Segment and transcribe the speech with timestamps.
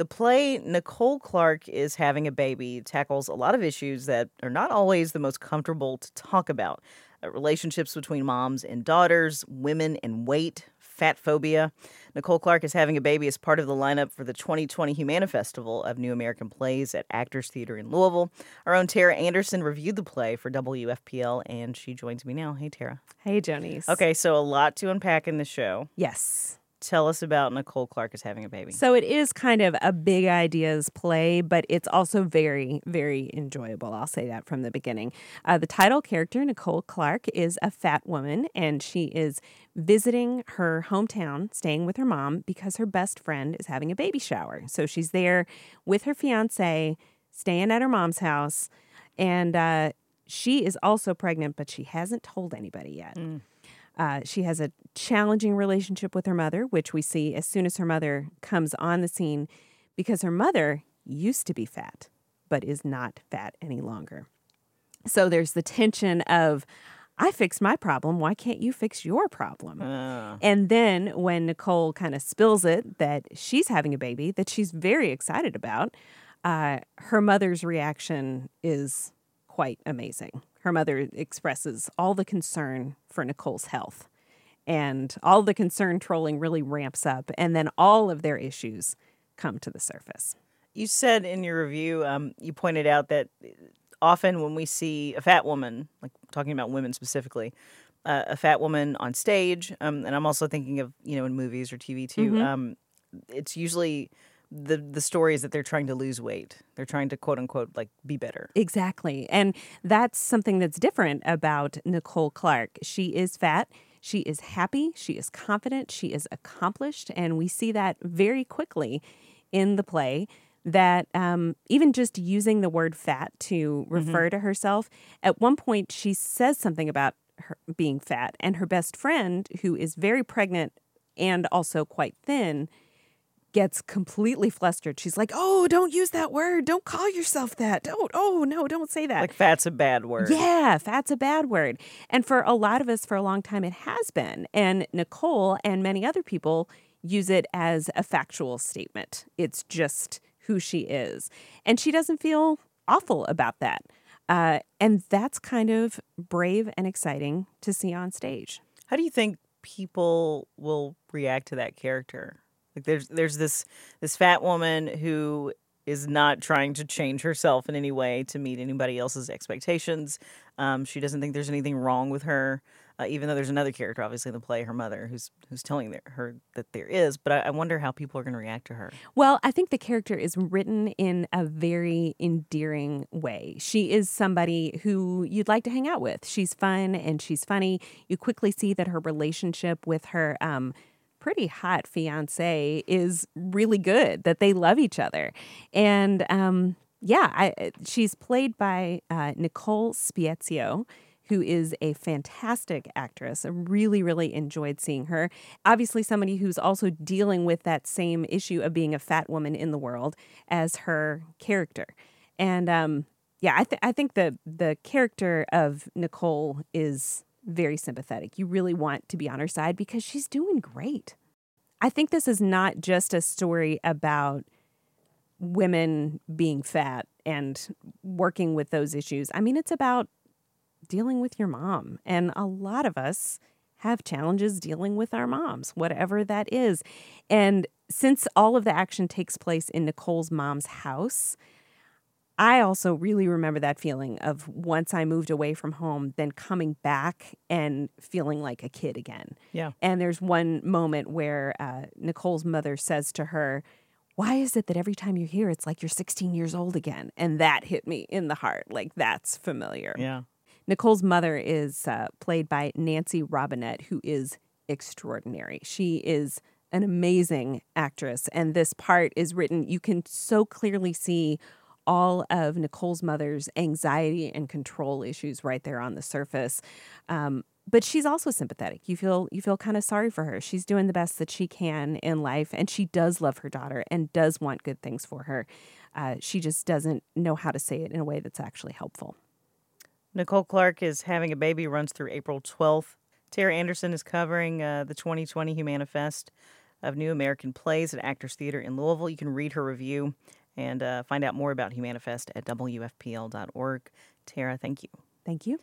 [0.00, 4.48] The play Nicole Clark is Having a Baby tackles a lot of issues that are
[4.48, 6.82] not always the most comfortable to talk about.
[7.22, 11.70] Uh, relationships between moms and daughters, women and weight, fat phobia.
[12.14, 15.26] Nicole Clark is having a baby as part of the lineup for the 2020 Humana
[15.26, 18.32] Festival of New American Plays at Actors Theatre in Louisville.
[18.64, 22.54] Our own Tara Anderson reviewed the play for WFPL, and she joins me now.
[22.54, 23.02] Hey, Tara.
[23.18, 23.86] Hey, Jonese.
[23.86, 25.90] Okay, so a lot to unpack in the show.
[25.94, 26.58] Yes.
[26.80, 28.72] Tell us about Nicole Clark is having a baby.
[28.72, 33.92] So it is kind of a big ideas play, but it's also very, very enjoyable.
[33.92, 35.12] I'll say that from the beginning.
[35.44, 39.40] Uh, the title character, Nicole Clark, is a fat woman, and she is
[39.76, 44.18] visiting her hometown, staying with her mom because her best friend is having a baby
[44.18, 44.62] shower.
[44.66, 45.46] So she's there
[45.84, 46.96] with her fiance,
[47.30, 48.70] staying at her mom's house,
[49.18, 49.92] and uh,
[50.26, 53.16] she is also pregnant, but she hasn't told anybody yet.
[53.16, 53.42] Mm.
[53.96, 57.76] Uh, she has a challenging relationship with her mother, which we see as soon as
[57.76, 59.48] her mother comes on the scene,
[59.96, 62.08] because her mother used to be fat,
[62.48, 64.26] but is not fat any longer.
[65.06, 66.64] So there's the tension of,
[67.18, 68.18] I fixed my problem.
[68.18, 69.82] Why can't you fix your problem?
[69.82, 70.36] Uh.
[70.40, 74.72] And then when Nicole kind of spills it that she's having a baby that she's
[74.72, 75.96] very excited about,
[76.44, 79.12] uh, her mother's reaction is
[79.46, 80.42] quite amazing.
[80.60, 84.08] Her mother expresses all the concern for Nicole's health.
[84.66, 88.94] And all the concern trolling really ramps up, and then all of their issues
[89.36, 90.36] come to the surface.
[90.74, 93.28] You said in your review, um, you pointed out that
[94.00, 97.52] often when we see a fat woman, like talking about women specifically,
[98.04, 101.34] uh, a fat woman on stage, um, and I'm also thinking of you know in
[101.34, 102.32] movies or TV too.
[102.32, 102.42] Mm-hmm.
[102.42, 102.76] Um,
[103.28, 104.10] it's usually
[104.50, 106.58] the the story is that they're trying to lose weight.
[106.74, 108.50] They're trying to quote unquote like be better.
[108.54, 109.28] Exactly.
[109.30, 112.78] And that's something that's different about Nicole Clark.
[112.82, 113.68] She is fat.
[114.00, 119.02] She is happy, she is confident, she is accomplished, and we see that very quickly
[119.52, 120.26] in the play.
[120.64, 123.94] That um, even just using the word fat to mm-hmm.
[123.94, 124.36] refer mm-hmm.
[124.36, 124.90] to herself,
[125.22, 129.74] at one point she says something about her being fat, and her best friend, who
[129.74, 130.72] is very pregnant
[131.16, 132.68] and also quite thin,
[133.52, 134.98] gets completely flustered.
[135.00, 136.64] She's like, "Oh, don't use that word.
[136.64, 137.82] Don't call yourself that.
[137.84, 138.10] Don't.
[138.14, 140.30] Oh, no, don't say that." Like fat's a bad word.
[140.30, 141.80] Yeah, fat's a bad word.
[142.08, 144.46] And for a lot of us for a long time it has been.
[144.52, 146.68] And Nicole and many other people
[147.02, 149.24] use it as a factual statement.
[149.38, 151.30] It's just who she is.
[151.64, 153.82] And she doesn't feel awful about that.
[154.28, 158.60] Uh, and that's kind of brave and exciting to see on stage.
[158.86, 162.40] How do you think people will react to that character?
[162.74, 163.64] Like there's there's this
[164.00, 165.52] this fat woman who
[165.86, 170.18] is not trying to change herself in any way to meet anybody else's expectations.
[170.58, 172.62] Um, she doesn't think there's anything wrong with her,
[172.98, 175.98] uh, even though there's another character, obviously in the play, her mother, who's who's telling
[176.04, 177.16] her that there is.
[177.16, 178.92] But I, I wonder how people are going to react to her.
[179.14, 183.56] Well, I think the character is written in a very endearing way.
[183.58, 186.26] She is somebody who you'd like to hang out with.
[186.26, 187.80] She's fun and she's funny.
[188.06, 190.36] You quickly see that her relationship with her.
[190.40, 190.74] Um,
[191.20, 195.32] pretty hot fiance is really good, that they love each other.
[195.72, 200.86] And um, yeah, I, she's played by uh, Nicole Spiezio
[201.30, 203.44] who is a fantastic actress.
[203.46, 205.30] I really, really enjoyed seeing her.
[205.64, 209.70] Obviously, somebody who's also dealing with that same issue of being a fat woman in
[209.70, 210.16] the world
[210.48, 211.86] as her character.
[212.36, 213.06] And um,
[213.40, 218.38] yeah, I, th- I think the the character of Nicole is very sympathetic.
[218.38, 221.16] You really want to be on her side because she's doing great.
[221.80, 224.44] I think this is not just a story about
[225.38, 229.30] women being fat and working with those issues.
[229.32, 230.08] I mean, it's about
[230.88, 231.98] dealing with your mom.
[232.04, 233.38] And a lot of us
[233.78, 236.82] have challenges dealing with our moms, whatever that is.
[237.30, 241.36] And since all of the action takes place in Nicole's mom's house,
[242.40, 246.76] I also really remember that feeling of once I moved away from home, then coming
[246.82, 249.36] back and feeling like a kid again.
[249.52, 249.72] Yeah.
[249.82, 253.62] And there's one moment where uh, Nicole's mother says to her,
[254.16, 257.10] why is it that every time you're here, it's like you're 16 years old again?
[257.14, 258.64] And that hit me in the heart.
[258.70, 259.94] Like, that's familiar.
[259.98, 260.22] Yeah.
[260.66, 265.58] Nicole's mother is uh, played by Nancy Robinette, who is extraordinary.
[265.62, 266.40] She is
[266.72, 268.28] an amazing actress.
[268.32, 271.38] And this part is written, you can so clearly see
[271.86, 276.60] all of Nicole's mother's anxiety and control issues right there on the surface.
[277.08, 278.88] Um, but she's also sympathetic.
[278.88, 280.40] You feel you feel kind of sorry for her.
[280.40, 283.84] She's doing the best that she can in life, and she does love her daughter
[283.90, 285.46] and does want good things for her.
[285.94, 289.16] Uh, she just doesn't know how to say it in a way that's actually helpful.
[290.14, 291.66] Nicole Clark is having a baby.
[291.66, 292.96] Runs through April twelfth.
[293.30, 296.32] Tara Anderson is covering uh, the 2020 Humana Fest
[296.82, 299.08] of New American Plays at Actors Theatre in Louisville.
[299.08, 300.14] You can read her review
[300.56, 303.82] and uh, find out more about Humana Fest at WFPL.org.
[304.26, 304.88] Tara, thank you.
[305.24, 305.58] Thank you.